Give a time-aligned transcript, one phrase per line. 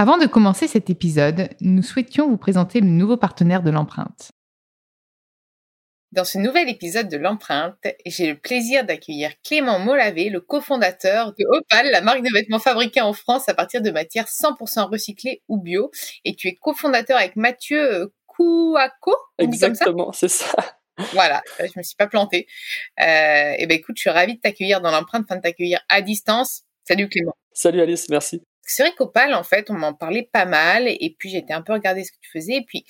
[0.00, 4.30] Avant de commencer cet épisode, nous souhaitions vous présenter le nouveau partenaire de l'empreinte.
[6.12, 7.76] Dans ce nouvel épisode de l'empreinte,
[8.06, 13.02] j'ai le plaisir d'accueillir Clément Molavé, le cofondateur de Opal, la marque de vêtements fabriqués
[13.02, 15.90] en France à partir de matières 100% recyclées ou bio.
[16.24, 20.54] Et tu es cofondateur avec Mathieu Kouako Exactement, c'est ça.
[21.12, 22.46] Voilà, je me suis pas plantée.
[23.00, 26.00] Euh, et ben écoute, je suis ravie de t'accueillir dans l'empreinte, enfin de t'accueillir à
[26.00, 26.62] distance.
[26.88, 27.34] Salut Clément.
[27.52, 28.40] Salut Alice, merci
[28.70, 31.72] c'est vrai qu'Opal, en fait, on m'en parlait pas mal, et puis j'étais un peu
[31.72, 32.84] regardé ce que tu faisais, et puis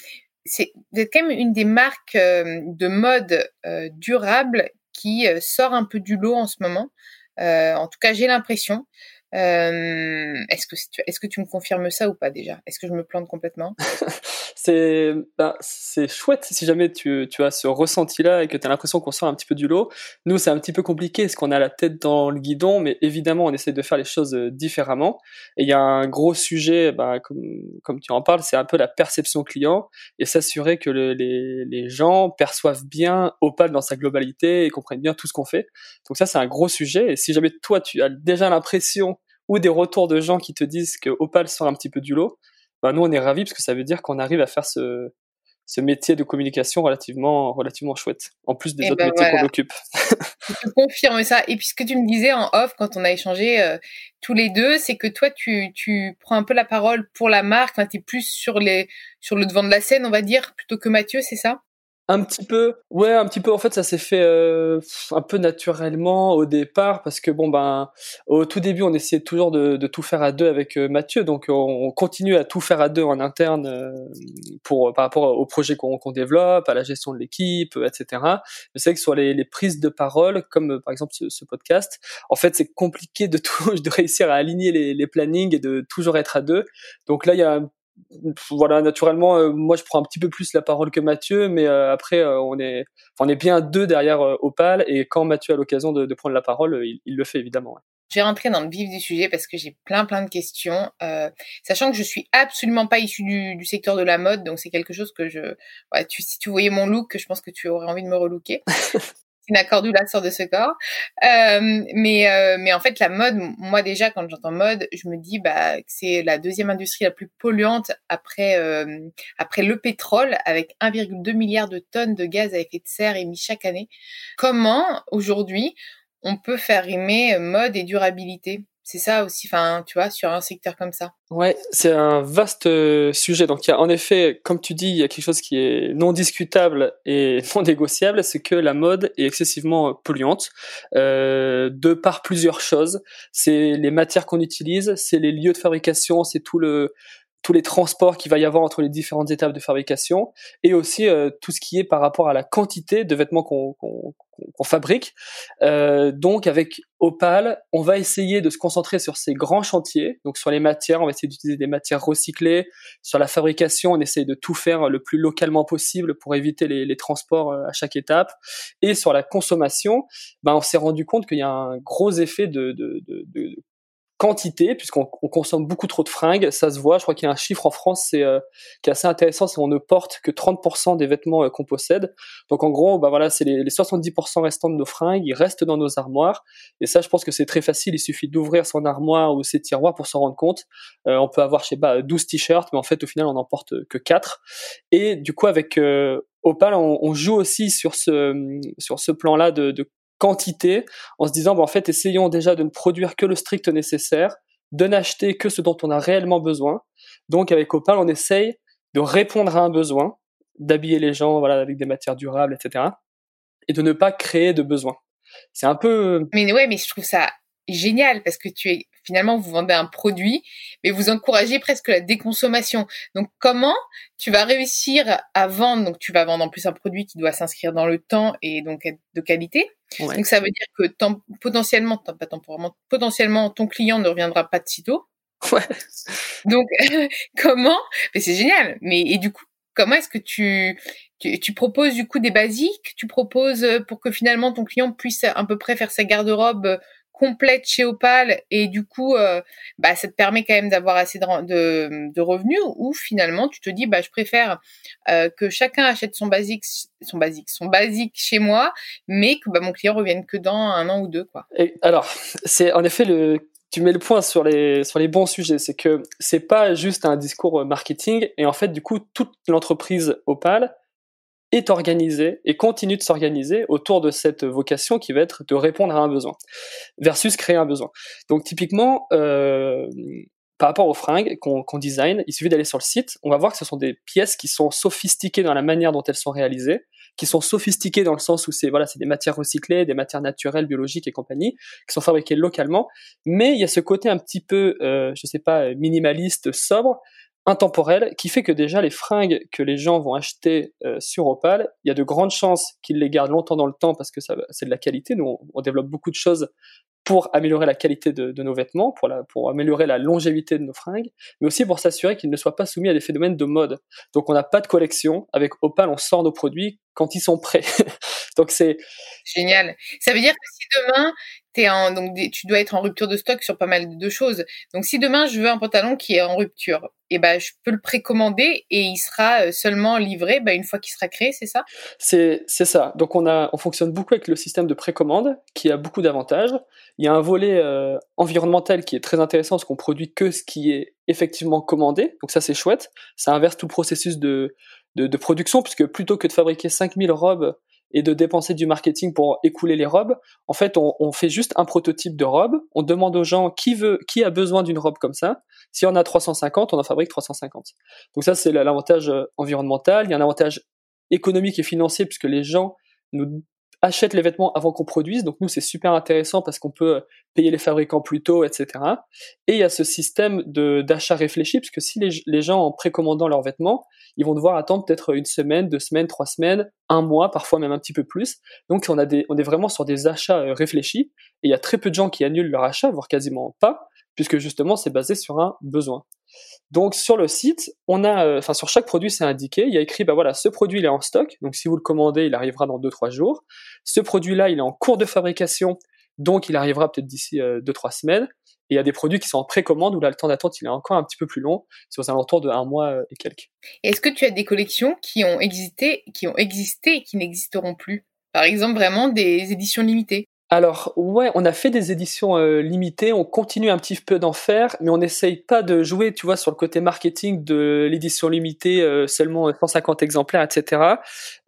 [0.45, 5.85] c'est quand même une des marques euh, de mode euh, durable qui euh, sort un
[5.85, 6.91] peu du lot en ce moment.
[7.39, 8.87] en tout cas, j'ai l'impression.
[9.33, 12.61] Est-ce que est-ce que tu me confirmes ça ou pas déjà?
[12.67, 13.75] Est-ce que je me plante complètement?
[14.63, 18.71] C'est ben, c'est chouette si jamais tu, tu as ce ressenti-là et que tu as
[18.71, 19.91] l'impression qu'on sort un petit peu du lot.
[20.27, 22.99] Nous, c'est un petit peu compliqué parce qu'on a la tête dans le guidon, mais
[23.01, 25.19] évidemment, on essaie de faire les choses euh, différemment.
[25.57, 27.41] Et il y a un gros sujet, ben, comme,
[27.83, 31.65] comme tu en parles, c'est un peu la perception client et s'assurer que le, les,
[31.65, 35.69] les gens perçoivent bien Opal dans sa globalité et comprennent bien tout ce qu'on fait.
[36.07, 37.13] Donc ça, c'est un gros sujet.
[37.13, 39.19] Et si jamais toi, tu as déjà l'impression
[39.51, 42.15] ou des retours de gens qui te disent que Opal sort un petit peu du
[42.15, 42.39] lot,
[42.83, 45.13] bah, nous on est ravis parce que ça veut dire qu'on arrive à faire ce,
[45.67, 49.29] ce métier de communication relativement, relativement chouette, en plus des et eh autres ben métiers
[49.33, 49.73] qu'on occupe.
[50.49, 51.43] Je confirme ça.
[51.49, 53.77] Et puis ce que tu me disais en off quand on a échangé euh,
[54.21, 57.43] tous les deux, c'est que toi tu, tu prends un peu la parole pour la
[57.43, 58.89] marque, enfin, tu es plus sur, les,
[59.19, 61.61] sur le devant de la scène, on va dire, plutôt que Mathieu, c'est ça?
[62.11, 63.53] Un petit peu, ouais, un petit peu.
[63.53, 64.81] En fait, ça s'est fait euh,
[65.13, 67.89] un peu naturellement au départ parce que bon ben,
[68.27, 71.23] au tout début, on essayait toujours de, de tout faire à deux avec euh, Mathieu,
[71.23, 73.93] donc on, continue à tout faire à deux en interne euh,
[74.65, 78.23] pour par rapport au projet qu'on développe, à la gestion de l'équipe, etc.
[78.75, 82.01] C'est vrai que sur les, les, prises de parole, comme par exemple ce, ce podcast,
[82.29, 85.87] en fait, c'est compliqué de tout, de réussir à aligner les, les plannings et de
[85.89, 86.65] toujours être à deux.
[87.07, 87.71] Donc là, il y a un
[88.51, 91.67] voilà, naturellement, euh, moi je prends un petit peu plus la parole que Mathieu, mais
[91.67, 92.85] euh, après euh, on est,
[93.19, 96.43] on est bien deux derrière Opal, et quand Mathieu a l'occasion de, de, prendre la
[96.43, 97.79] parole, il, il le fait évidemment.
[98.11, 100.91] Je vais rentrer dans le vif du sujet parce que j'ai plein plein de questions,
[101.63, 104.71] sachant que je suis absolument pas issue du, du secteur de la mode, donc c'est
[104.71, 105.55] quelque chose que je,
[105.93, 108.17] ouais, tu, si tu voyais mon look, je pense que tu aurais envie de me
[108.17, 108.63] relooker.
[109.65, 110.75] Cordula sort de ce corps.
[111.25, 115.17] Euh, mais, euh, mais en fait, la mode, moi déjà, quand j'entends mode, je me
[115.17, 118.99] dis bah, que c'est la deuxième industrie la plus polluante après, euh,
[119.39, 123.37] après le pétrole, avec 1,2 milliard de tonnes de gaz à effet de serre émis
[123.37, 123.89] chaque année.
[124.37, 125.75] Comment, aujourd'hui,
[126.23, 128.65] on peut faire rimer mode et durabilité?
[128.91, 131.13] C'est ça aussi, enfin, tu vois, sur un secteur comme ça.
[131.31, 133.47] Ouais, c'est un vaste euh, sujet.
[133.47, 135.57] Donc, il y a en effet, comme tu dis, il y a quelque chose qui
[135.57, 140.51] est non discutable et non négociable, c'est que la mode est excessivement polluante
[140.97, 143.01] euh, de par plusieurs choses.
[143.31, 146.93] C'est les matières qu'on utilise, c'est les lieux de fabrication, c'est tout le
[147.43, 151.09] tous les transports qu'il va y avoir entre les différentes étapes de fabrication et aussi
[151.09, 154.15] euh, tout ce qui est par rapport à la quantité de vêtements qu'on
[154.65, 155.15] fabrique.
[155.63, 160.37] Euh, donc avec Opal, on va essayer de se concentrer sur ces grands chantiers, donc
[160.37, 162.67] sur les matières, on va essayer d'utiliser des matières recyclées,
[163.03, 166.85] sur la fabrication, on essaye de tout faire le plus localement possible pour éviter les,
[166.85, 168.33] les transports euh, à chaque étape,
[168.83, 170.05] et sur la consommation,
[170.43, 173.57] ben on s'est rendu compte qu'il y a un gros effet de, de, de, de
[174.21, 176.99] quantité, puisqu'on consomme beaucoup trop de fringues, ça se voit.
[176.99, 178.39] Je crois qu'il y a un chiffre en France c'est, euh,
[178.83, 182.15] qui est assez intéressant, c'est qu'on ne porte que 30% des vêtements euh, qu'on possède.
[182.51, 185.65] Donc en gros, bah voilà, c'est les, les, 70% restants de nos fringues, ils restent
[185.65, 186.45] dans nos armoires.
[186.83, 187.95] Et ça, je pense que c'est très facile.
[187.95, 190.67] Il suffit d'ouvrir son armoire ou ses tiroirs pour s'en rendre compte.
[191.07, 193.33] Euh, on peut avoir, je sais pas, 12 t-shirts, mais en fait, au final, on
[193.33, 194.43] n'en porte que 4.
[194.93, 195.81] Et du coup, avec
[196.43, 200.85] Opal, on, on, joue aussi sur ce sur ce plan-là de, de quantité
[201.19, 204.37] en se disant, bah, en fait, essayons déjà de ne produire que le strict nécessaire,
[204.71, 206.83] de n'acheter que ce dont on a réellement besoin.
[207.29, 208.55] Donc, avec Opal, on essaye
[208.95, 210.17] de répondre à un besoin,
[210.59, 212.85] d'habiller les gens, voilà, avec des matières durables, etc.
[213.67, 214.97] Et de ne pas créer de besoins.
[215.53, 216.29] C'est un peu.
[216.33, 217.31] Mais ouais, mais je trouve ça
[217.69, 220.43] génial parce que tu es finalement vous vendez un produit
[220.85, 222.87] mais vous encouragez presque la déconsommation.
[223.15, 223.75] Donc comment
[224.19, 225.85] tu vas réussir à vendre?
[225.85, 228.63] Donc tu vas vendre en plus un produit qui doit s'inscrire dans le temps et
[228.63, 229.71] donc être de qualité.
[229.99, 230.85] Donc ça veut dire que
[231.41, 235.07] potentiellement pas temporairement potentiellement ton client ne reviendra pas de sitôt.
[235.53, 235.63] Ouais.
[236.45, 236.67] Donc
[237.39, 237.79] comment?
[238.15, 238.79] Mais c'est génial.
[238.81, 239.45] Mais et du coup
[239.75, 240.79] comment est-ce que tu,
[241.19, 242.95] tu, proposes du coup des basiques?
[242.97, 246.79] Tu proposes pour que finalement ton client puisse à peu près faire sa garde-robe
[247.21, 249.43] complète chez Opal et du coup, euh,
[249.79, 253.87] bah, ça te permet quand même d'avoir assez de, revenus ou finalement tu te dis,
[253.87, 254.59] bah, je préfère
[255.11, 256.65] euh, que chacun achète son basique,
[257.03, 258.73] son basique, son basique chez moi,
[259.07, 261.47] mais que bah, mon client revienne que dans un an ou deux, quoi.
[261.83, 262.07] Alors,
[262.45, 265.75] c'est en effet le tu mets le point sur les sur les bons sujets, c'est
[265.75, 270.75] que c'est pas juste un discours marketing et en fait du coup toute l'entreprise Opal
[271.53, 275.95] est organisé et continue de s'organiser autour de cette vocation qui va être de répondre
[275.95, 276.33] à un besoin
[276.99, 277.91] versus créer un besoin.
[278.29, 279.87] Donc typiquement, euh,
[280.59, 283.53] par rapport aux fringues qu'on design, il suffit d'aller sur le site, on va voir
[283.53, 286.83] que ce sont des pièces qui sont sophistiquées dans la manière dont elles sont réalisées,
[287.17, 290.21] qui sont sophistiquées dans le sens où c'est voilà, c'est des matières recyclées, des matières
[290.21, 291.57] naturelles, biologiques et compagnie,
[291.89, 292.89] qui sont fabriquées localement,
[293.25, 297.01] mais il y a ce côté un petit peu, euh, je sais pas, minimaliste, sobre,
[297.47, 301.69] intemporel qui fait que déjà les fringues que les gens vont acheter euh, sur Opal,
[301.85, 304.21] il y a de grandes chances qu'ils les gardent longtemps dans le temps parce que
[304.21, 305.15] c'est de la qualité.
[305.15, 306.49] Nous, on, développe beaucoup de choses
[307.05, 311.09] pour améliorer la qualité de, nos vêtements, pour, pour améliorer la longévité de nos fringues,
[311.41, 313.79] mais aussi pour s'assurer qu'ils ne soient pas soumis à des phénomènes de mode.
[314.15, 315.27] Donc on n'a pas de collection.
[315.33, 317.63] Avec Opal, on sort nos produits quand ils sont prêts.
[318.37, 318.77] Donc c'est
[319.25, 319.75] génial.
[320.01, 321.13] Ça veut dire que si demain
[321.59, 324.45] en, donc tu dois être en rupture de stock sur pas mal de choses.
[324.73, 327.51] Donc si demain je veux un pantalon qui est en rupture, et eh ben je
[327.65, 331.33] peux le précommander et il sera euh, seulement livré bah, une fois qu'il sera créé,
[331.33, 331.65] c'est ça?
[331.99, 332.93] C'est ça.
[332.97, 336.55] Donc on a on fonctionne beaucoup avec le système de précommande qui a beaucoup d'avantages.
[336.99, 340.31] Il y a un volet euh, environnemental qui est très intéressant parce qu'on produit que
[340.31, 342.17] ce qui est effectivement commandé.
[342.23, 342.93] Donc ça c'est chouette.
[343.17, 344.55] Ça inverse tout le processus de
[344.95, 347.57] de, de production puisque plutôt que de fabriquer 5000 robes
[347.93, 350.17] et de dépenser du marketing pour écouler les robes.
[350.47, 352.53] En fait, on, on, fait juste un prototype de robe.
[352.75, 355.43] On demande aux gens qui veut, qui a besoin d'une robe comme ça.
[355.73, 357.67] Si on a 350, on en fabrique 350.
[358.15, 360.07] Donc ça, c'est l'avantage euh, environnemental.
[360.07, 360.63] Il y a un avantage
[361.11, 362.77] économique et financier puisque les gens
[363.13, 363.43] nous
[363.83, 365.25] achètent les vêtements avant qu'on produise.
[365.25, 367.03] Donc nous, c'est super intéressant parce qu'on peut
[367.35, 368.67] payer les fabricants plus tôt, etc.
[369.47, 372.73] Et il y a ce système d'achat réfléchi, parce que si les, les, gens, en
[372.73, 373.87] précommandant leurs vêtements,
[374.17, 377.73] ils vont devoir attendre peut-être une semaine, deux semaines, trois semaines, un mois, parfois même
[377.73, 378.39] un petit peu plus.
[378.69, 381.13] Donc on, a des, on est vraiment sur des achats euh, réfléchis.
[381.43, 383.89] Et il y a très peu de gens qui annulent leur achat, voire quasiment pas,
[384.15, 386.05] puisque justement c'est basé sur un besoin.
[386.71, 389.79] Donc sur le site, on a, euh, enfin sur chaque produit c'est indiqué, il y
[389.79, 392.27] a écrit bah voilà ce produit il est en stock, donc si vous le commandez
[392.27, 393.41] il arrivera dans 2-3 aux
[393.85, 395.79] Ce produit là il est en cours de fabrication,
[396.19, 398.29] donc il arrivera peut-être d'ici 2-3 euh, semaines.
[398.69, 400.61] Et il y a des produits qui sont en précommande où là le temps d'attente
[400.61, 403.03] il est encore un petit peu plus long, c'est aux alentours de un mois euh,
[403.11, 403.49] et quelques.
[403.83, 407.75] Est-ce que tu as des collections qui ont existé, qui ont existé et qui n'existeront
[407.75, 408.07] plus?
[408.33, 413.13] Par exemple vraiment des éditions limitées alors ouais, on a fait des éditions euh, limitées,
[413.13, 416.37] on continue un petit peu d'en faire, mais on n'essaye pas de jouer, tu vois,
[416.37, 420.95] sur le côté marketing de l'édition limitée, euh, seulement 150 exemplaires, etc.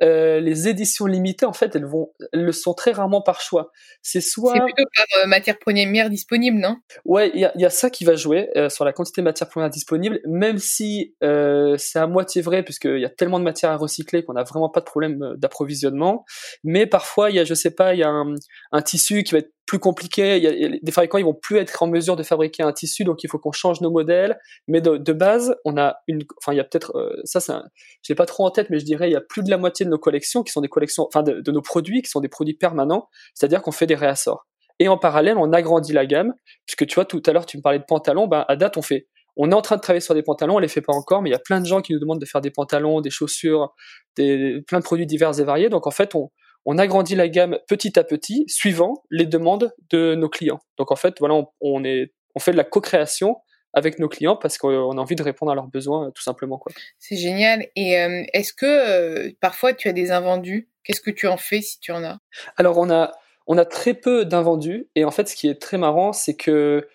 [0.02, 3.72] Euh, les éditions limitées, en fait, elles vont, elles le sont très rarement par choix.
[4.02, 6.76] C'est soit c'est plutôt par matière première disponible, non?
[7.04, 9.48] Ouais, il y a, y a, ça qui va jouer sur la quantité de matière
[9.48, 13.76] première disponible, même si c'est à moitié vrai puisqu'il y a tellement de matière à
[13.76, 16.24] recycler qu'on n'a vraiment pas de problème d'approvisionnement.
[16.62, 18.34] Mais parfois, il y a, je sais pas, il y a un,
[18.70, 20.36] un tissu qui va être plus compliqué.
[20.36, 23.04] Il y a, des fabricants, ils vont plus être en mesure de fabriquer un tissu,
[23.04, 24.38] donc il faut qu'on change nos modèles.
[24.68, 27.54] Mais de, base, on a une, enfin, il y a peut-être, euh, ça, c'est,
[28.02, 29.86] j'ai pas trop en tête, mais je dirais, il y a plus de la moitié
[29.86, 32.28] de nos collections qui sont des collections, enfin, de, de nos produits qui sont des
[32.28, 34.46] produits permanents, c'est-à-dire qu'on fait des réassorts.
[34.78, 36.34] Et en parallèle, on agrandit la gamme,
[36.66, 38.82] puisque tu vois, tout à l'heure, tu me parlais de pantalons, ben, à date, on
[38.82, 41.22] fait, on est en train de travailler sur des pantalons, on les fait pas encore,
[41.22, 43.10] mais il y a plein de gens qui nous demandent de faire des pantalons, des
[43.10, 43.74] chaussures,
[44.16, 45.70] des, plein de produits divers et variés.
[45.70, 46.30] Donc en fait, on,
[46.64, 50.60] on agrandit la gamme petit à petit, suivant les demandes de nos clients.
[50.78, 53.36] Donc en fait, voilà, on, est, on fait de la co-création
[53.74, 56.72] avec nos clients parce qu'on a envie de répondre à leurs besoins tout simplement quoi.
[56.98, 57.66] C'est génial.
[57.74, 60.68] Et euh, est-ce que euh, parfois tu as des invendus?
[60.84, 62.18] Qu'est-ce que tu en fais si tu en as?
[62.56, 63.12] Alors on a
[63.46, 66.86] on a très peu d'invendus et en fait ce qui est très marrant c'est que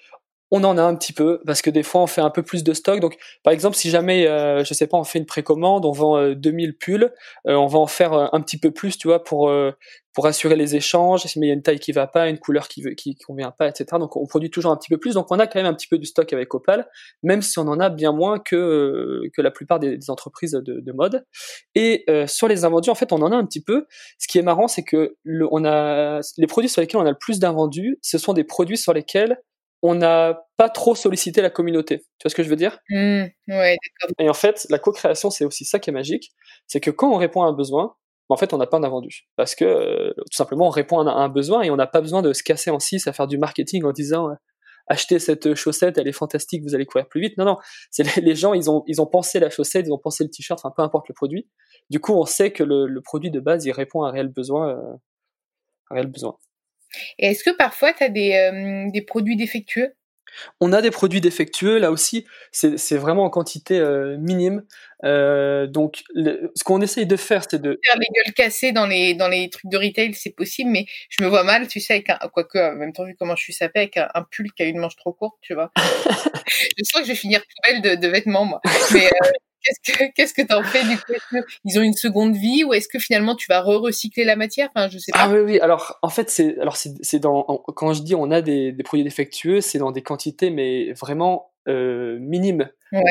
[0.52, 2.64] on en a un petit peu parce que des fois on fait un peu plus
[2.64, 3.00] de stock.
[3.00, 6.32] Donc par exemple si jamais euh, je sais pas on fait une précommande, on vend
[6.32, 7.14] 2000 euh, pulls,
[7.48, 9.52] euh, on va en faire un petit peu plus, tu vois, pour
[10.14, 11.26] pour assurer les échanges.
[11.26, 13.68] Si il y a une taille qui va pas, une couleur qui qui convient pas,
[13.68, 13.86] etc.
[14.00, 15.16] Donc on produit toujours un petit peu plus.
[15.16, 16.88] Donc on a quand même un petit peu du stock avec Opal,
[17.24, 20.92] même si on en a bien moins que que la plupart des, entreprises de, de,
[20.94, 21.26] mode.
[21.76, 23.86] Et sur les invendus, en fait, on en a un petit peu.
[24.18, 27.12] Ce qui est marrant, c'est que le, on a les produits sur lesquels on a
[27.12, 29.38] le plus d'invendus, ce sont des produits sur lesquels
[29.82, 32.00] on n'a pas trop sollicité la communauté.
[32.00, 32.80] Tu vois ce que je veux dire?
[32.90, 33.78] Mmh, ouais,
[34.20, 36.32] Et en fait, la co-création, c'est aussi ça qui est magique,
[36.66, 37.96] c'est que quand on répond à un besoin,
[38.30, 39.28] en fait, on n'a pas d'invendu.
[39.36, 42.22] Parce que, euh, tout simplement, on répond à un, besoin et on n'a pas besoin
[42.22, 44.30] de se casser en six à faire du marketing en disant
[44.88, 47.38] achetez cette chaussette, elle est fantastique, vous allez courir plus vite.
[47.38, 47.58] Non, non,
[47.92, 50.60] c'est les, gens, ils ont, ils ont pensé la chaussette, ils ont pensé le t-shirt,
[50.64, 51.48] enfin peu importe le produit.
[51.90, 54.70] Du coup, on sait que le, produit de base, il répond à un réel besoin,
[54.70, 54.94] euh,
[55.92, 56.38] un réel besoin.
[57.20, 59.94] Et est-ce que parfois tu as des, euh, des produits défectueux?
[60.60, 64.64] On a des produits défectueux, là aussi, c'est vraiment en quantité euh, minime.
[65.04, 69.14] Euh, donc, ce qu'on essaye de faire, c'est de faire les gueules cassées dans les
[69.14, 72.10] dans les trucs de retail, c'est possible, mais je me vois mal, tu sais, avec
[72.10, 74.66] un quoique en même temps vu comment je suis sapée, avec un, pull qui a
[74.66, 75.72] une manche trop courte, tu vois.
[76.78, 78.62] je sens que je vais finir poubelle de, de vêtements, moi.
[78.94, 79.30] Mais euh,
[79.68, 81.38] qu'est-ce que qu'est-ce que t'en fais du coup?
[81.66, 84.70] Ils ont une seconde vie ou est-ce que finalement tu vas re-recycler la matière?
[84.74, 85.20] Enfin, je sais pas.
[85.22, 85.60] Ah oui, oui.
[85.60, 87.44] Alors, en fait, c'est alors c'est dans
[87.76, 91.52] quand je dis on a des, des produits défectueux, c'est dans des quantités mais vraiment
[91.68, 92.70] euh, minimes.
[92.92, 93.02] Ouais.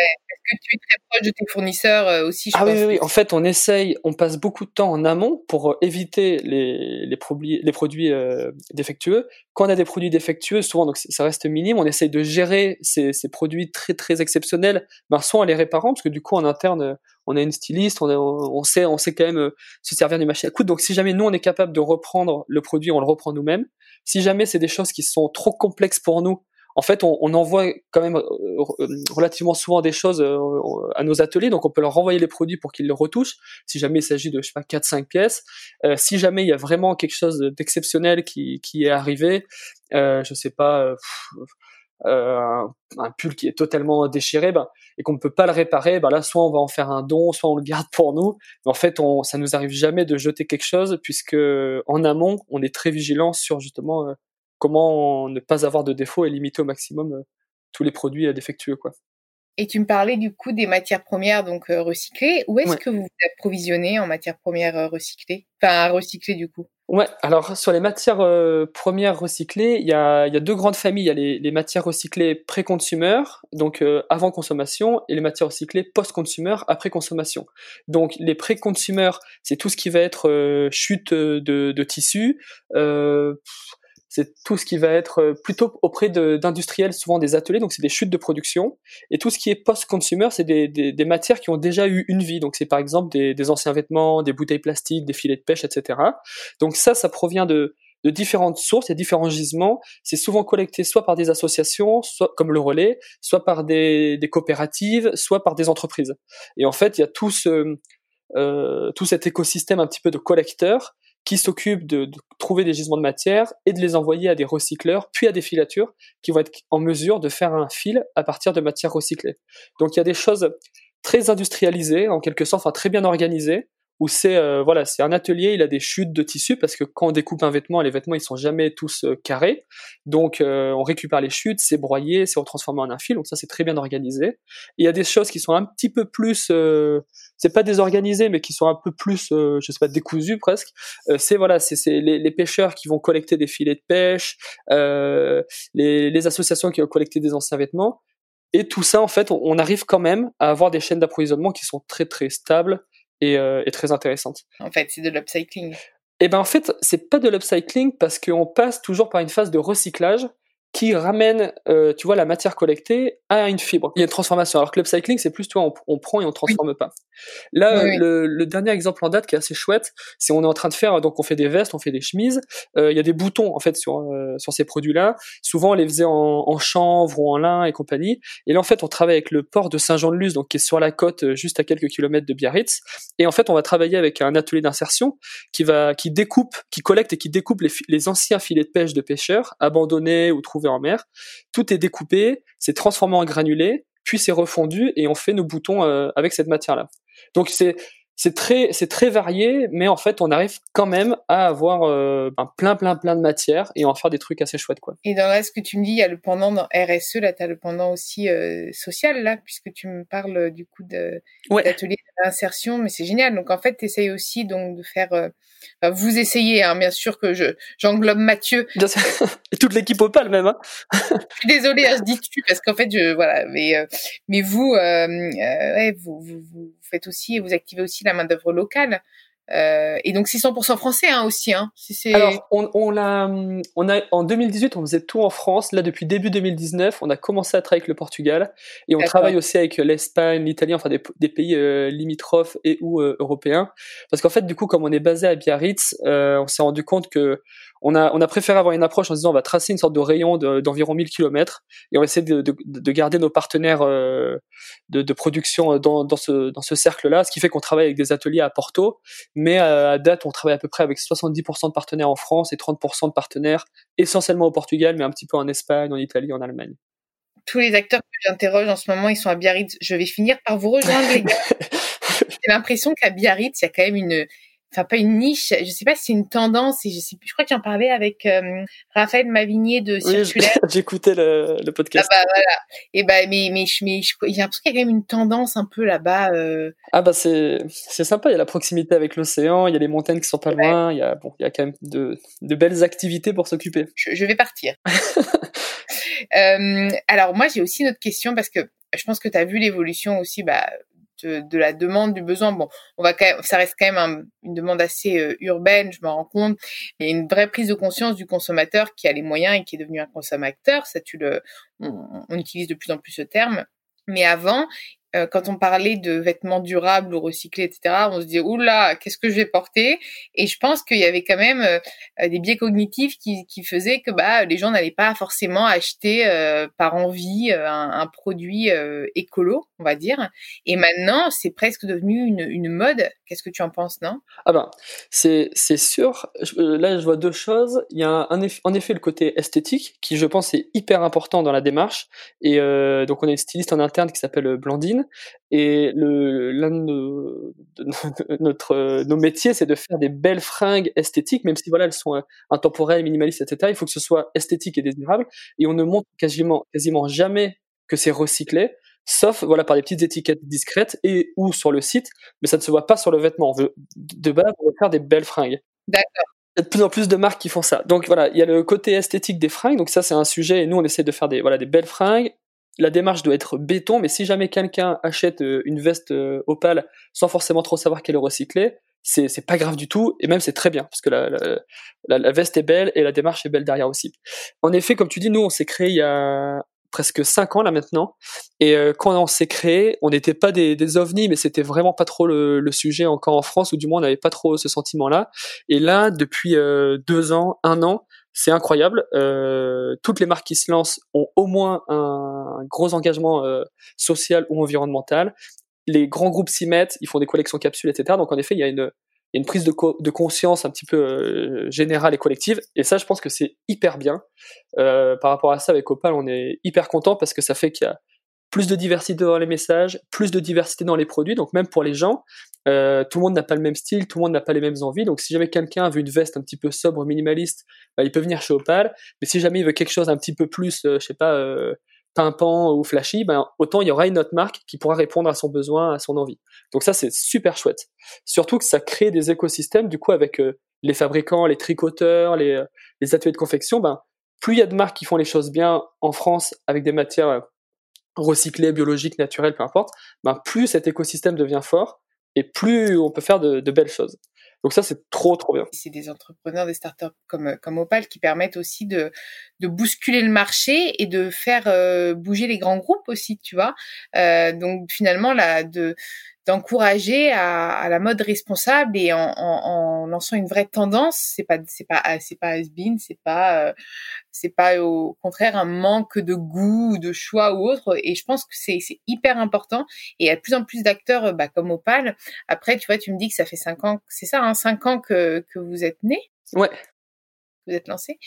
[0.53, 2.99] Est-ce que tu es très proche de tes fournisseurs euh, aussi je Ah oui, oui,
[3.01, 7.07] En fait, on essaye, on passe beaucoup de temps en amont pour euh, éviter les,
[7.07, 9.29] les, produits, les produits euh, défectueux.
[9.55, 12.79] Quand on a des produits défectueux, souvent, donc ça reste minime, on essaye de gérer
[12.81, 16.37] ces, ces produits très très exceptionnels, ben, soit en les réparant, parce que du coup
[16.37, 16.97] en interne,
[17.27, 19.51] on a une styliste, on, on sait, on sait quand même
[19.83, 20.69] se servir du machine à coudre.
[20.69, 23.67] Donc si jamais nous on est capable de reprendre le produit, on le reprend nous-mêmes.
[24.05, 26.45] Si jamais c'est des choses qui sont trop complexes pour nous,
[26.77, 30.39] en fait, on, on, envoie quand même euh, euh, relativement souvent des choses euh,
[30.95, 33.79] à nos ateliers, donc on peut leur renvoyer les produits pour qu'ils le retouchent, si
[33.79, 35.43] jamais il s'agit de, je sais pas, 4-5 pièces.
[35.85, 39.47] Euh, si jamais il y a vraiment quelque chose d'exceptionnel qui, qui est arrivé,
[39.95, 40.95] euh, je sais pas,
[42.05, 42.67] euh,
[42.99, 44.67] un, pull qui est totalement déchiré, ben,
[44.99, 47.03] et qu'on ne peut pas le réparer, ben là, soit on va en faire un
[47.03, 48.37] don, soit on le garde pour nous.
[48.67, 51.37] Mais en fait, on, ça nous arrive jamais de jeter quelque chose, puisque
[51.87, 54.15] en amont, on est très vigilant sur justement
[54.67, 57.23] comment ne pas avoir de défauts et limiter au maximum euh,
[57.73, 58.91] tous les produits défectueux quoi.
[59.59, 62.45] Et tu me parlais du coup des matières premières donc euh, recyclées.
[62.47, 65.47] Où est-ce que vous vous approvisionnez en matières premières euh, recyclées?
[65.63, 66.67] Enfin, recyclées du coup.
[66.89, 68.19] Ouais, alors sur les matières
[68.73, 71.05] premières recyclées, il y a, y a, deux grandes familles.
[71.05, 75.83] Il y a les, les matières recyclées pré-consumer, donc avant consommation, et les matières recyclées
[75.83, 77.47] post-consumer, après consommation.
[77.89, 79.11] Donc les pré-consumer,
[79.43, 81.41] c'est tout ce qui va être chute de,
[81.73, 82.41] de tissu,
[84.17, 87.83] c'est tout ce qui va être euh, plutôt auprès d'industriels, souvent des ateliers, donc c'est
[87.83, 88.79] des chutes de production.
[89.11, 92.23] Et tout ce qui est post-consumer, c'est des, des, matières qui ont déjà eu une
[92.23, 92.41] vie.
[92.41, 96.01] Donc c'est par exemple des, anciens vêtements, des bouteilles plastiques, des filets de pêche, etc.
[96.61, 99.81] Donc ça, ça provient de, de différentes sources, a différents gisements.
[100.03, 104.31] C'est souvent collecté soit par des associations, soit comme le relais, soit par des, des
[104.31, 106.15] coopératives, soit par des entreprises.
[106.57, 107.77] Et en fait, il y a tout ce,
[108.35, 110.97] euh, tout cet écosystème un petit peu de collecteurs
[111.27, 115.11] qui s'occupent de, trouver des gisements de matière et de les envoyer à des recycleurs,
[115.13, 115.93] puis à des filatures
[116.23, 119.37] qui vont être en mesure de faire un fil à partir de matières recyclées.
[119.81, 120.55] Donc il y a des choses
[121.03, 123.69] très industrialisées, en quelque sorte, enfin très bien organisées,
[123.99, 126.85] où c'est euh, voilà, c'est un atelier, il a des chutes de tissu parce que
[126.85, 129.67] quand on découpe un vêtement, les vêtements ils sont jamais tous euh, carrés,
[130.05, 133.37] donc euh, on récupère les chutes, c'est broyé, c'est retransformé en un fil, donc ça
[133.37, 134.39] c'est très bien organisé.
[134.77, 136.53] Il y a des choses qui sont un petit peu plus,
[137.37, 140.69] c'est pas désorganisé, mais qui sont un peu plus, je sais pas, décousues presque.
[141.19, 144.37] c'est voilà, c'est les, les, pêcheurs qui vont collecter des filets de pêche,
[144.71, 148.03] les, les associations qui vont collecter des anciens vêtements.
[148.53, 151.65] Et tout ça, en fait, on arrive quand même à avoir des chaînes d'approvisionnement qui
[151.65, 152.85] sont très très stables,
[153.21, 154.43] et, euh, très intéressante.
[154.61, 155.75] En fait, c'est de l'upcycling.
[156.21, 159.51] Eh ben en fait, c'est pas de l'upcycling parce qu'on passe toujours par une phase
[159.51, 160.27] de recyclage
[160.73, 163.93] qui ramène, euh, tu vois, la matière collectée à une fibre.
[163.97, 164.59] Il y a une transformation.
[164.59, 166.91] Alors que l'upcycling, c'est plus, tu vois, on, prend et on transforme pas.
[167.53, 170.55] Là, Le, le, dernier exemple en date qui est assez chouette, c'est on est en
[170.55, 172.41] train de faire, donc on fait des vestes, on fait des chemises.
[172.77, 175.17] Euh, il y a des boutons en fait sur euh, sur ces produits-là.
[175.43, 178.21] Souvent, on les faisait en, en, chanvre ou en lin et compagnie.
[178.47, 180.81] Et là, en fait, on travaille avec le port de Saint-Jean-de-Luz, donc qui est sur
[180.81, 182.81] la côte, euh, juste à quelques kilomètres de Biarritz.
[183.19, 185.19] Et en fait, on va travailler avec un atelier d'insertion
[185.53, 188.95] qui va, qui découpe, qui collecte et qui découpe les, les anciens filets de pêche
[188.95, 191.05] de pêcheurs abandonnés ou trouvés en mer.
[191.53, 195.85] Tout est découpé, c'est transformé en granulé, puis c'est refondu et on fait nos boutons
[195.85, 196.89] euh, avec cette matière-là.
[197.35, 197.77] Donc c'est
[198.17, 202.31] c'est très c'est très varié, mais en fait on arrive quand même à avoir euh,
[202.35, 204.97] ben, plein plein plein de matières et en faire des trucs assez chouettes quoi.
[205.05, 207.17] Et dans là ce que tu me dis, il y a le pendant dans RSE
[207.17, 210.83] là, tu as le pendant aussi euh, social là, puisque tu me parles du coup
[210.83, 213.35] de d'atelier d'insertion, mais c'est génial.
[213.35, 215.31] Donc en fait tu essayes aussi donc de faire
[215.83, 218.67] vous essayez, hein, bien sûr que je j'englobe Mathieu.
[219.53, 220.47] Et toute l'équipe Opal même.
[220.47, 220.59] Hein.
[220.93, 220.99] je
[221.39, 223.87] suis désolée, hein, je dis tu parce qu'en fait, je voilà, mais euh,
[224.29, 228.25] mais vous, euh, euh, ouais, vous, vous, vous faites aussi, vous activez aussi la main
[228.25, 229.03] d'œuvre locale.
[229.53, 231.53] Euh, et donc c'est 100% français hein, aussi.
[231.53, 231.71] Hein.
[231.77, 233.31] Si Alors on, on, l'a,
[233.77, 235.71] on a en 2018 on faisait tout en France.
[235.71, 238.53] Là depuis début 2019 on a commencé à travailler avec le Portugal
[238.89, 243.01] et on travaille aussi avec l'Espagne, l'Italie, enfin des, des pays euh, limitrophes et ou
[243.01, 243.71] euh, européens.
[244.11, 246.83] Parce qu'en fait du coup comme on est basé à Biarritz, euh, on s'est rendu
[246.83, 247.41] compte que
[247.83, 249.79] on a, on a préféré avoir une approche en se disant on va tracer une
[249.79, 253.31] sorte de rayon d'environ 1000 km et on va essayer de, de, de garder nos
[253.31, 254.37] partenaires euh,
[254.89, 257.97] de, de, production dans, dans ce, dans ce cercle-là, ce qui fait qu'on travaille avec
[257.97, 259.01] des ateliers à Porto,
[259.35, 262.57] mais à, date on travaille à peu près avec 70% de partenaires en France et
[262.57, 263.65] 30% de partenaires
[263.99, 266.75] essentiellement au Portugal, mais un petit peu en Espagne, en Italie, en Allemagne.
[267.47, 269.77] Tous les acteurs que j'interroge en ce moment, ils sont à Biarritz.
[269.81, 271.37] Je vais finir par vous rejoindre, les gars.
[272.29, 274.27] J'ai l'impression qu'à Biarritz, il y a quand même une,
[274.73, 277.33] enfin pas une niche, je sais pas si c'est une tendance et je sais je
[277.33, 280.59] crois que j'en parlais avec euh, Raphaël Mavigné de Circulaire.
[280.63, 282.09] Oui, j'écoutais le, le, podcast.
[282.13, 282.59] Ah bah voilà.
[282.93, 285.69] Et bah mais mais mais, j'ai l'impression qu'il y a quand même une tendance un
[285.71, 286.33] peu là-bas.
[286.33, 286.73] Euh...
[286.93, 289.81] Ah bah c'est c'est sympa, il y a la proximité avec l'océan, il y a
[289.81, 291.75] les montagnes qui sont pas loin, il y a bon, il y a quand même
[291.83, 293.87] de de belles activités pour s'occuper.
[293.95, 294.75] Je, je, vais partir.
[296.37, 298.61] euh, alors moi j'ai aussi une autre question parce que
[298.97, 300.67] je pense que tu as vu l'évolution aussi bah
[301.23, 302.53] de, la demande, du besoin.
[302.53, 306.25] Bon, on va ça reste quand même une demande assez euh, urbaine, je me rends
[306.25, 306.59] compte.
[306.99, 309.65] Il y a une vraie prise de conscience du consommateur qui a les moyens et
[309.65, 310.87] qui est devenu un consommateur.
[310.87, 311.43] Ça, tu le,
[311.81, 313.65] on utilise de plus en plus ce terme.
[314.09, 314.67] Mais avant,
[315.17, 319.19] euh, quand on parlait de vêtements durables ou recyclés, etc., on se dit oula, qu'est-ce
[319.19, 319.99] que je vais porter?
[320.35, 321.79] Et je pense qu'il y avait quand même euh,
[322.21, 326.25] euh, des biais cognitifs qui, faisaient que bah les gens n'allaient pas forcément acheter
[326.77, 328.71] par envie un, produit
[329.15, 330.31] écolo, on va dire.
[330.67, 333.09] Et maintenant, c'est presque devenu une, mode.
[333.27, 334.21] Qu'est-ce que tu en penses, non?
[334.45, 334.71] Ah ben,
[335.11, 336.31] c'est c'est sûr.
[336.57, 337.85] Là, je vois deux choses.
[337.91, 338.27] Il y a un,
[338.65, 342.09] en effet le côté esthétique qui, je pense, est hyper important dans la démarche.
[342.43, 342.59] Et
[343.07, 345.06] donc, on a une styliste en interne qui s'appelle Blandine
[345.51, 347.55] et l'un de,
[348.41, 352.15] notre, nos métiers, c'est de faire des belles fringues esthétiques, même si voilà, elles sont
[352.15, 352.21] euh,
[352.51, 353.71] intemporelles, minimalistes, etc.
[353.71, 355.27] Il faut que ce soit esthétique et désirable.
[355.59, 357.59] Et on ne montre quasiment, quasiment jamais
[357.89, 358.73] que c'est recyclé,
[359.05, 362.09] sauf voilà par des petites étiquettes discrètes et ou sur le site,
[362.43, 363.51] mais ça ne se voit pas sur le vêtement.
[363.51, 365.61] On veut, de base, on veut faire des belles fringues.
[365.89, 366.25] D'accord.
[366.57, 367.83] Il y a de plus en plus de marques qui font ça.
[367.87, 369.77] Donc voilà, il y a le côté esthétique des fringues.
[369.77, 370.63] Donc ça, c'est un sujet.
[370.63, 372.33] Et nous, on essaie de faire des voilà des belles fringues
[372.79, 376.87] la démarche doit être béton, mais si jamais quelqu'un achète euh, une veste euh, opale
[377.13, 380.53] sans forcément trop savoir qu'elle est recyclée, c'est, pas grave du tout, et même c'est
[380.53, 384.13] très bien, parce que la, veste est belle et la démarche est belle derrière aussi.
[384.63, 387.63] En effet, comme tu dis, nous on s'est créé il y a presque cinq ans
[387.63, 388.17] là maintenant,
[388.59, 392.05] et euh, quand on s'est créé, on n'était pas des, ovnis, mais c'était vraiment pas
[392.05, 394.69] trop le, le, sujet encore en France, ou du moins on n'avait pas trop ce
[394.69, 395.31] sentiment-là.
[395.69, 396.57] Et là, depuis
[397.07, 398.06] deux ans, un an,
[398.37, 399.07] c'est incroyable.
[399.15, 403.65] Euh, toutes les marques qui se lancent ont au moins un, gros engagement euh,
[403.97, 405.35] social ou environnemental.
[405.87, 408.19] Les grands groupes s'y mettent, ils font des collections capsules, etc.
[408.19, 408.91] Donc en effet, il y a une,
[409.33, 412.61] une prise de, conscience un petit peu euh, générale et collective.
[412.75, 414.23] Et ça, je pense que c'est hyper bien.
[414.79, 417.73] Euh, par rapport à ça, avec Opal, on est hyper content parce que ça fait
[417.73, 417.99] qu'il y a
[418.57, 421.35] plus de diversité dans les messages, plus de diversité dans les produits.
[421.35, 422.25] Donc même pour les gens,
[422.67, 424.63] euh, tout le monde n'a pas le même style, tout le monde n'a pas les
[424.63, 425.05] mêmes envies.
[425.05, 427.67] Donc si jamais quelqu'un veut une veste un petit peu sobre, minimaliste,
[427.99, 428.95] bah, il peut venir chez Opal.
[429.21, 431.35] Mais si jamais il veut quelque chose un petit peu plus, euh, je sais pas,
[431.35, 431.75] euh,
[432.15, 435.35] pimpant ou flashy, ben autant il y aura une autre marque qui pourra répondre à
[435.35, 436.41] son besoin, à son envie.
[436.73, 437.89] Donc ça c'est super chouette.
[438.25, 442.65] Surtout que ça crée des écosystèmes du coup avec euh, les fabricants, les tricoteurs, les,
[443.03, 443.81] ateliers de confection.
[443.81, 444.01] Ben
[444.41, 446.93] plus il y a de marques qui font les choses bien en France avec des
[446.93, 447.43] matières
[448.17, 449.91] recyclé, biologique, naturel, peu importe,
[450.25, 452.01] ben plus cet écosystème devient fort
[452.35, 454.19] et plus on peut faire de, de belles choses.
[454.65, 455.65] Donc ça, c'est trop, trop bien.
[455.73, 459.13] C'est des entrepreneurs, des startups comme, comme Opal qui permettent aussi de,
[459.61, 463.75] de bousculer le marché et de faire euh, bouger les grands groupes aussi, tu vois.
[464.17, 465.95] Euh, donc finalement, là, de
[466.47, 471.17] d'encourager à, à, la mode responsable et en, en, en, lançant une vraie tendance.
[471.19, 473.73] C'est pas c'est pas c'est pas has-been, c'est pas euh,
[474.31, 477.99] c'est pas au contraire un manque de goût de choix ou autre.
[478.03, 479.87] Et je pense que c'est c'est hyper important.
[480.19, 482.17] Et il y a de plus en plus d'acteurs bah, comme Opal.
[482.49, 484.87] Après, tu vois, tu me dis que ça fait cinq ans, c'est ça, hein, cinq
[484.87, 486.19] ans que que vous êtes né?
[486.55, 486.71] Ouais,
[487.67, 488.19] vous êtes lancé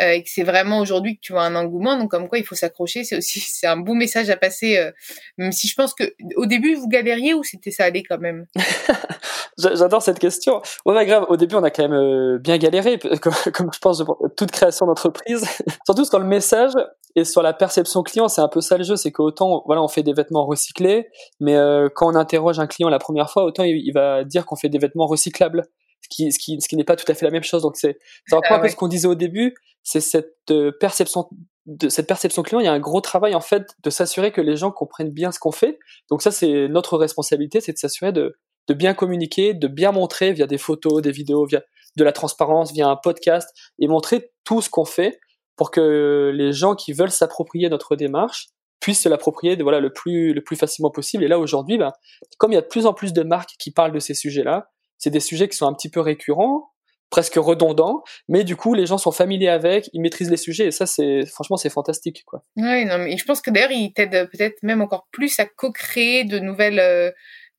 [0.00, 1.96] euh, et que c'est vraiment aujourd'hui que tu vois un engouement.
[1.98, 3.04] Donc comme quoi il faut s'accrocher.
[3.04, 4.90] C'est aussi c'est un beau message à passer euh,
[5.38, 8.46] même si je pense que au début vous galériez ou c'était ça allait quand même?
[9.58, 10.60] J'adore cette question.
[10.84, 11.26] Ouais bah, grave.
[11.28, 14.02] Au début on a quand même euh, bien galéré comme, comme, je pense
[14.36, 15.44] toute création d'entreprise.
[15.84, 16.72] Surtout sur le message
[17.14, 18.96] et sur la perception client c'est un peu ça le jeu.
[18.96, 21.08] C'est qu'autant voilà on fait des vêtements recyclés
[21.40, 24.46] mais euh, quand on interroge un client la première fois autant il, il va dire
[24.46, 25.64] qu'on fait des vêtements recyclables
[26.02, 27.62] ce qui, ce qui, ce qui n'est pas tout à fait la même chose.
[27.62, 30.72] Donc c'est, ça reprend ah, un peu ce qu'on disait au début, c'est cette euh,
[30.78, 31.28] perception
[31.66, 32.60] de cette perception client.
[32.60, 35.32] Il y a un gros travail en fait de s'assurer que les gens comprennent bien
[35.32, 35.78] ce qu'on fait.
[36.10, 40.32] Donc ça c'est notre responsabilité, c'est de s'assurer de, de bien communiquer, de bien montrer
[40.32, 41.62] via des photos, des vidéos, via
[41.96, 45.18] de la transparence, via un podcast et montrer tout ce qu'on fait
[45.56, 48.48] pour que les gens qui veulent s'approprier notre démarche
[48.80, 51.92] puissent se l'approprier voilà le plus le plus facilement possible et là aujourd'hui ben,
[52.38, 54.70] comme il y a de plus en plus de marques qui parlent de ces sujets-là
[54.98, 56.72] c'est des sujets qui sont un petit peu récurrents.
[57.08, 60.70] presque redondant, mais du coup les gens sont familiers avec, ils maîtrisent les sujets et
[60.72, 62.42] ça c'est franchement c'est fantastique quoi.
[62.56, 66.24] Oui, non mais je pense que d'ailleurs il t'aide peut-être même encore plus à co-créer
[66.24, 67.10] de nouvelles euh,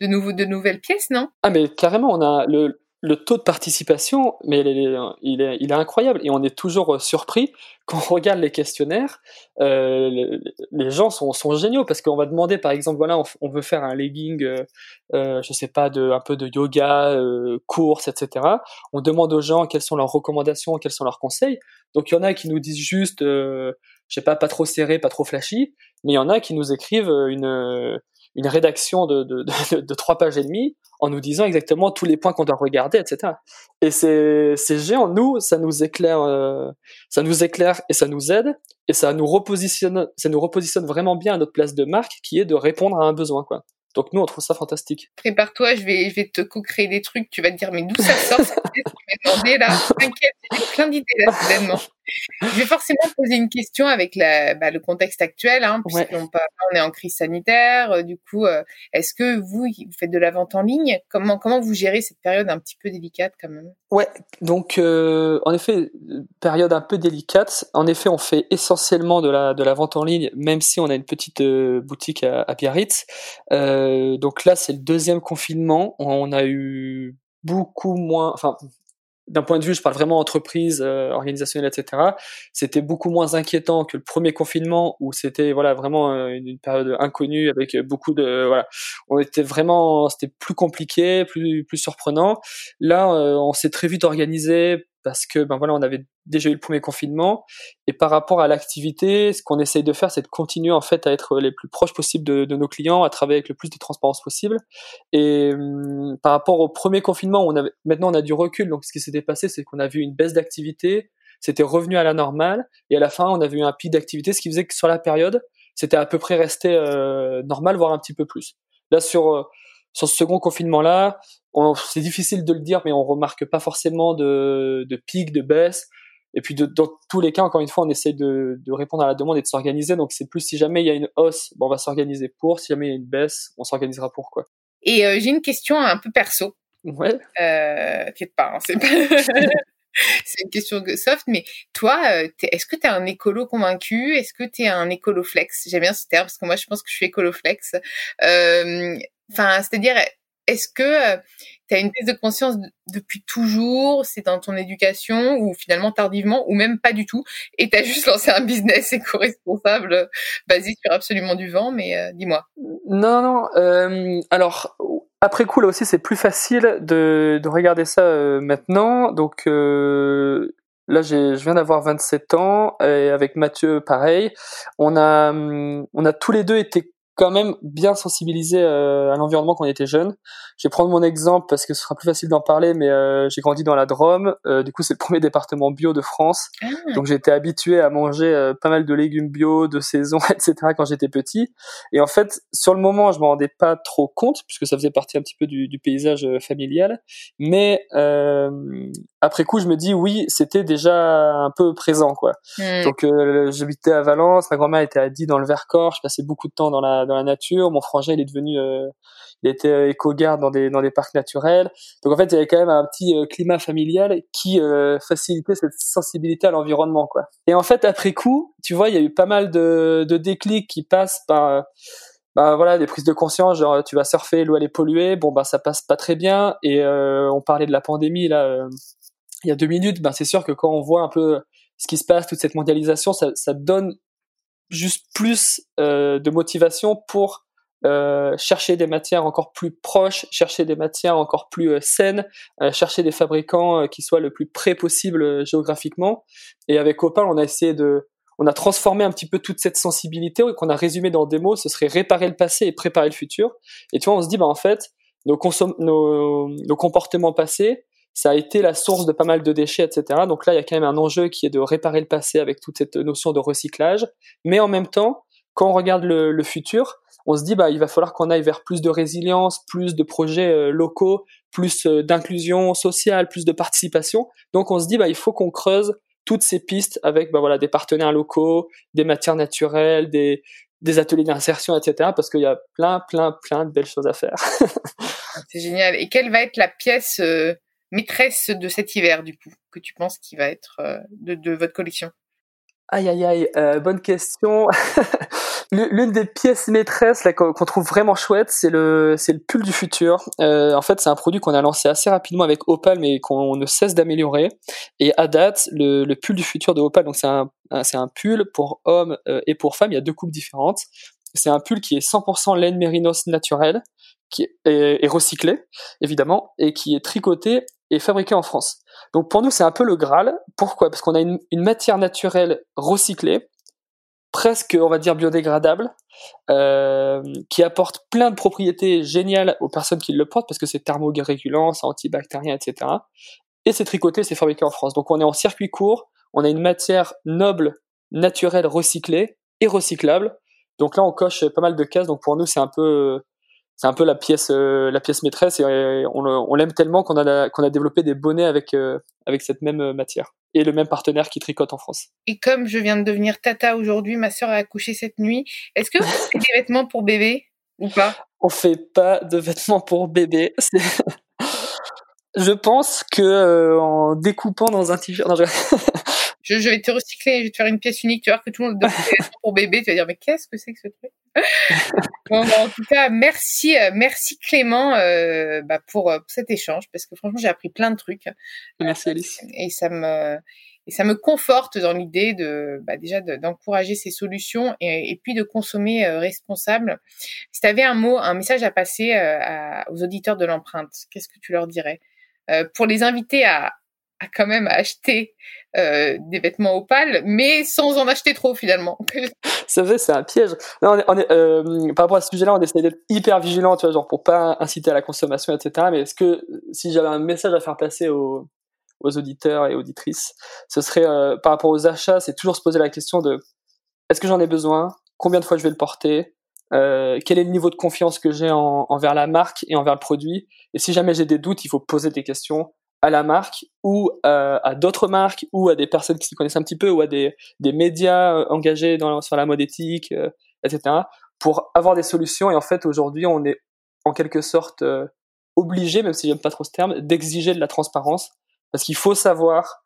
[0.01, 1.29] de de nouvelles pièces, non?
[1.43, 5.75] Ah mais carrément on a le le taux de participation, mais il est, il est,
[5.75, 7.51] incroyable et on est toujours euh, surpris
[7.85, 9.21] quand on regarde les questionnaires.
[9.61, 10.39] Euh,
[10.71, 13.83] les gens sont, sont géniaux parce qu'on va demander, par exemple, voilà, on, veut faire
[13.83, 14.65] un legging, euh,
[15.13, 18.45] euh, je sais pas, de un peu de yoga, euh, course, etc.
[18.93, 21.59] On demande aux gens quelles sont leurs recommandations, quels sont leurs conseils.
[21.95, 23.73] Donc il y en a qui nous disent juste, je
[24.09, 26.73] sais pas, pas trop serré, pas trop flashy, mais il y en a qui nous
[26.73, 27.99] écrivent une
[28.37, 32.33] une rédaction de, de, trois pages et demie en nous disant exactement tous les points
[32.33, 33.33] qu'on doit regarder, etc.
[33.81, 35.09] Et c'est, c'est géant.
[35.09, 36.69] Nous, ça nous éclaire, euh,
[37.09, 38.55] ça nous éclaire et ça nous aide
[38.87, 42.39] et ça nous repositionne, ça nous repositionne vraiment bien à notre place de marque qui
[42.39, 43.65] est de répondre à un besoin, quoi.
[43.95, 45.09] Donc nous, on trouve ça fantastique.
[45.15, 47.31] Prépare-toi, je vais, je vais te co-créer des trucs.
[47.31, 49.69] Tu vas te dire, mais d'où ça sort cette idée là?
[49.97, 51.79] T'inquiète, j'ai plein d'idées là, soudainement.
[52.41, 56.29] Je vais forcément poser une question avec la, bah, le contexte actuel, hein, puisqu'on
[56.71, 57.91] on est en crise sanitaire.
[57.91, 60.99] Euh, du coup, euh, est-ce que vous, vous faites de la vente en ligne?
[61.09, 63.73] Comment, comment vous gérez cette période un petit peu délicate quand même?
[63.91, 64.07] Ouais,
[64.41, 65.91] donc euh, en effet,
[66.39, 67.65] période un peu délicate.
[67.73, 70.85] En effet, on fait essentiellement de la, de la vente en ligne, même si on
[70.87, 73.05] a une petite boutique à, à Biarritz.
[73.51, 75.95] donc là, c'est le deuxième confinement.
[75.99, 78.57] On a eu beaucoup moins, enfin
[79.27, 82.01] d'un point de vue, je parle vraiment entreprise, euh, organisationnelle, etc.
[82.53, 86.95] C'était beaucoup moins inquiétant que le premier confinement où c'était voilà vraiment euh, une, période
[86.99, 88.67] inconnue avec beaucoup de voilà,
[89.09, 92.39] on était vraiment, c'était plus compliqué, plus plus surprenant.
[92.79, 96.53] Là, euh, on s'est très vite organisé parce que ben voilà, on avait déjà eu
[96.53, 97.45] le premier confinement
[97.87, 101.07] et par rapport à l'activité, ce qu'on essaye de faire, c'est de continuer en fait
[101.07, 103.77] à être les plus proches possibles de, nos clients, à travailler avec le plus de
[103.77, 104.57] transparence possible.
[105.13, 108.67] Et hum, par rapport au premier confinement, on avait maintenant on a du recul.
[108.67, 112.03] Donc ce qui s'était passé, c'est qu'on a vu une baisse d'activité, c'était revenu à
[112.03, 114.65] la normale et à la fin, on a vu un pic d'activité, ce qui faisait
[114.65, 115.41] que sur la période,
[115.73, 118.57] c'était à peu près resté euh, normal, voire un petit peu plus.
[118.91, 119.43] Là sur euh,
[119.97, 121.19] sur ce second confinement-là,
[121.89, 125.89] c'est difficile de le dire, mais on remarque pas forcément de, de pic, de baisse.
[126.35, 129.01] Et puis de, dans tous les cas, encore une fois, on essaye de, de répondre
[129.01, 129.95] à la demande et de s'organiser.
[129.95, 132.59] Donc c'est plus si jamais il y a une hausse, bon, on va s'organiser pour.
[132.59, 134.45] Si jamais il y a une baisse, on s'organisera pour quoi.
[134.83, 136.55] Et euh, j'ai une question un peu perso.
[136.83, 137.17] Ouais.
[137.41, 138.87] Euh, t'inquiète pas, hein, c'est pas.
[140.25, 144.15] c'est une question soft, mais toi, euh, est-ce que tu es un écolo convaincu?
[144.15, 145.67] Est-ce que tu es un écolo flex?
[145.67, 147.73] J'aime bien ce terme parce que moi, je pense que je suis écolo flex.
[148.21, 148.99] Euh,
[149.31, 149.95] Enfin, c'est-à-dire,
[150.47, 151.17] est-ce que euh,
[151.67, 152.55] tu as une prise de conscience
[152.91, 157.23] depuis toujours, c'est dans ton éducation ou finalement tardivement ou même pas du tout
[157.57, 160.05] et tu as juste lancé un business éco-responsable euh,
[160.47, 162.45] basé sur absolument du vent, mais euh, dis-moi.
[162.87, 163.47] Non, non.
[163.55, 164.77] Euh, alors,
[165.21, 168.03] après coup, là aussi, c'est plus facile de, de regarder ça
[168.41, 169.11] maintenant.
[169.11, 169.47] Donc,
[170.89, 174.31] Là, je viens d'avoir 27 ans et avec Mathieu, pareil.
[174.77, 179.17] On a, hum, on a tous les deux été quand même bien sensibilisé euh, à
[179.17, 180.15] l'environnement quand on était jeune.
[180.57, 183.27] Je vais prendre mon exemple parce que ce sera plus facile d'en parler, mais euh,
[183.29, 184.35] j'ai grandi dans la Drôme.
[184.45, 186.49] Euh, du coup, c'est le premier département bio de France.
[186.61, 186.67] Ah.
[186.93, 190.53] Donc, j'étais habitué à manger pas mal de légumes bio, de saison, etc.
[190.77, 191.51] quand j'étais petit.
[191.91, 194.91] Et en fait, sur le moment, je m'en rendais pas trop compte puisque ça faisait
[194.91, 197.01] partie un petit peu du, du paysage familial.
[197.39, 197.87] Mais
[199.21, 202.33] après coup, je me dis oui, c'était déjà un peu présent, quoi.
[202.57, 202.83] Hmm.
[202.83, 203.05] Donc,
[203.51, 205.93] j'habitais à Valence, ma grand-mère était à Die dans le Vercors.
[205.95, 207.71] Je passais beaucoup de temps dans la dans la nature.
[207.71, 208.87] Mon frangin, il est devenu, euh,
[209.43, 211.71] il était euh, éco-garde dans des dans des parcs naturels.
[212.03, 214.59] Donc en fait, il y avait quand même un petit euh, climat familial qui
[215.07, 217.23] facilitait cette sensibilité à l'environnement, quoi.
[217.47, 220.17] Et en fait, après coup, tu vois, il y a eu pas mal de, de
[220.17, 221.63] déclics qui passent par
[222.35, 225.31] bah voilà des prises de conscience genre tu vas surfer l'eau elle est polluée bon
[225.31, 228.67] bah ça passe pas très bien et on parlait de la pandémie là
[229.47, 231.41] il y a deux minutes ben c'est sûr que quand on voit un peu
[231.77, 233.95] ce qui se passe toute cette mondialisation ça, donne
[234.69, 237.45] juste plus euh, de motivation pour
[237.85, 242.27] euh, chercher des matières encore plus proches, chercher des matières encore plus euh, saines,
[242.71, 246.25] chercher des fabricants qui soient le plus près possible géographiquement.
[246.67, 248.07] Et avec Opal, on a essayé de,
[248.39, 251.55] on a transformé un petit peu toute cette sensibilité qu'on a résumé dans des mots,
[251.55, 253.51] ce serait réparer le passé et préparer le futur.
[253.93, 254.91] Et tu vois, on se dit, bah en fait,
[255.25, 255.39] nos,
[255.79, 257.85] nos, nos comportements passés,
[258.17, 260.21] ça a été la source de pas mal de déchets, etc.
[260.27, 262.39] Donc là, il y a quand même un enjeu qui est de réparer le passé
[262.39, 264.07] avec toute cette notion de recyclage.
[264.43, 266.95] Mais en même temps, quand on regarde le, futur,
[267.27, 270.01] on se dit bah il va falloir qu'on aille vers plus de résilience, plus de
[270.01, 274.27] projets euh, locaux, plus euh, d'inclusion sociale, plus de participation.
[274.51, 275.93] Donc on se dit bah il faut qu'on creuse
[276.25, 281.77] toutes ces pistes avec bah voilà des partenaires locaux, des matières naturelles, des ateliers d'insertion,
[281.77, 282.09] etc.
[282.15, 284.37] Parce qu'il y a plein plein plein de belles choses à faire.
[285.49, 285.95] C'est génial.
[285.95, 287.53] Et quelle va être la pièce euh,
[287.91, 290.81] maîtresse de cet hiver, du coup, que tu penses qui va être
[291.19, 292.11] de votre collection?
[292.89, 294.67] Aïe aïe aïe, euh, bonne question.
[295.73, 300.23] L'une des pièces maîtresses qu'on trouve vraiment chouette, c'est le c'est le pull du futur.
[300.39, 303.57] Euh, en fait, c'est un produit qu'on a lancé assez rapidement avec Opal, mais qu'on
[303.57, 304.47] ne cesse d'améliorer.
[305.01, 307.51] Et à date, le, le, pull du futur de Opal, donc c'est un,
[307.83, 309.91] c'est un pull pour hommes euh, et pour femmes.
[309.91, 310.79] Il y a deux coupes différentes.
[311.33, 313.83] C'est un pull qui est 100% laine mérinos naturelle,
[314.29, 315.63] qui est, recyclé
[316.01, 318.79] évidemment, et qui est tricoté et fabriqué en France.
[319.13, 320.37] Donc pour nous, c'est un peu le Graal.
[320.57, 320.89] Pourquoi?
[320.89, 323.47] Parce qu'on a une, matière naturelle recyclée,
[324.31, 325.93] presque, on va dire, biodégradable,
[326.49, 330.83] euh, qui apporte plein de propriétés géniales aux personnes qui le portent, parce que c'est
[330.83, 332.91] thermorégulant, c'est antibactérien, etc.
[333.65, 334.93] Et c'est tricoté, c'est fabriqué en France.
[334.93, 337.75] Donc on est en circuit court, on a une matière noble,
[338.11, 340.37] naturelle, recyclée et recyclable.
[340.79, 342.07] Donc là, on coche pas mal de cases.
[342.07, 343.21] Donc pour nous, c'est un peu
[343.77, 347.15] c'est un peu la pièce euh, la pièce maîtresse et euh, on, l'aime tellement qu'on
[347.15, 350.87] a qu'on a développé des bonnets avec euh, avec cette même matière et le même
[350.87, 352.07] partenaire qui tricote en France.
[352.25, 355.45] Et comme je viens de devenir tata aujourd'hui, ma sœur a accouché cette nuit.
[355.75, 357.45] Est-ce que vous faites des vêtements pour bébé
[357.77, 358.15] ou pas?
[358.39, 360.55] On fait pas de vêtements pour bébé.
[362.35, 365.43] Je pense que en découpant dans un t-shirt, je,
[366.55, 368.69] vais te recycler, je vais te faire une pièce unique, tu vois que tout le
[368.69, 368.81] monde
[369.41, 371.11] pour bébé, tu vas dire mais qu'est-ce que c'est que ce truc?
[372.29, 376.49] Bon, bah, En tout cas, merci, euh, merci Clément euh, bah, pour, euh, pour, cet
[376.49, 378.25] échange parce que franchement j'ai appris plein de trucs.
[378.79, 379.39] Merci Alice.
[379.53, 380.37] Et ça me
[380.89, 385.33] et ça me conforte dans l'idée de bah, déjà d'encourager ces solutions et, et, puis
[385.33, 386.99] de consommer responsable.
[387.51, 391.27] Si tu avais un mot, un message à passer à, aux auditeurs de l'empreinte, qu'est-ce
[391.27, 391.99] que tu leur dirais?
[392.73, 393.73] Pour les inviter à,
[394.19, 395.35] à quand même acheter
[395.77, 398.97] euh, des vêtements opales, mais sans en acheter trop finalement.
[399.67, 400.51] c'est vrai, c'est un piège.
[400.81, 403.85] Non, on est, euh, par rapport à ce sujet-là, on essaie d'être hyper vigilant, tu
[403.85, 405.87] vois, genre pour pas inciter à la consommation, etc.
[405.91, 408.47] Mais est-ce que si j'avais un message à faire passer aux,
[409.01, 410.33] auditeurs et auditrices,
[410.67, 413.37] ce serait euh, par rapport aux achats, c'est toujours se poser la question de
[414.09, 416.33] est-ce que j'en ai besoin, combien de fois je vais le porter,
[416.71, 419.99] quel est le niveau de confiance que j'ai en, envers la marque et envers le
[419.99, 420.47] produit?
[420.73, 424.09] Et si jamais j'ai des doutes, il faut poser des questions à la marque ou
[424.25, 427.01] euh, à d'autres marques ou à des personnes qui s'y connaissent un petit peu ou
[427.01, 430.29] à des, des médias euh, engagés dans, sur la mode éthique, euh,
[430.63, 430.95] etc.
[431.39, 432.49] pour avoir des solutions.
[432.49, 433.57] Et en fait, aujourd'hui, on est
[434.05, 434.83] en quelque sorte
[435.57, 438.31] obligé, même si j'aime pas trop ce terme, d'exiger de la transparence
[438.71, 439.83] parce qu'il faut savoir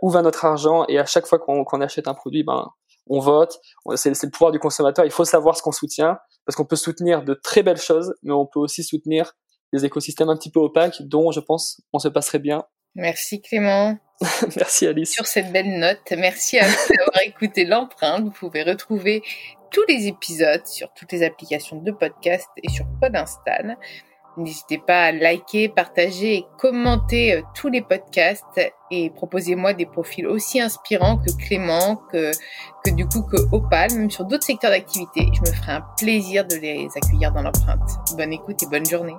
[0.00, 2.70] où va notre argent et à chaque fois qu'on achète un produit, ben
[3.08, 3.58] on vote.
[3.96, 5.04] C'est le pouvoir du consommateur.
[5.04, 8.32] Il faut savoir ce qu'on soutient parce qu'on peut soutenir de très belles choses, mais
[8.32, 9.32] on peut aussi soutenir
[9.72, 12.64] des écosystèmes un petit peu opaques dont je pense on se passerait bien.
[12.94, 13.98] Merci Clément.
[14.56, 15.12] merci Alice.
[15.12, 18.24] Sur cette belle note, merci à vous d'avoir écouté l'empreinte.
[18.24, 19.22] Vous pouvez retrouver
[19.70, 23.76] tous les épisodes sur toutes les applications de podcast et sur Podinstall.
[24.38, 30.28] N'hésitez pas à liker, partager et commenter euh, tous les podcasts et proposez-moi des profils
[30.28, 32.30] aussi inspirants que Clément, que,
[32.84, 35.26] que du coup que Opal, même sur d'autres secteurs d'activité.
[35.34, 37.90] Je me ferai un plaisir de les accueillir dans l'empreinte.
[38.16, 39.16] Bonne écoute et bonne journée.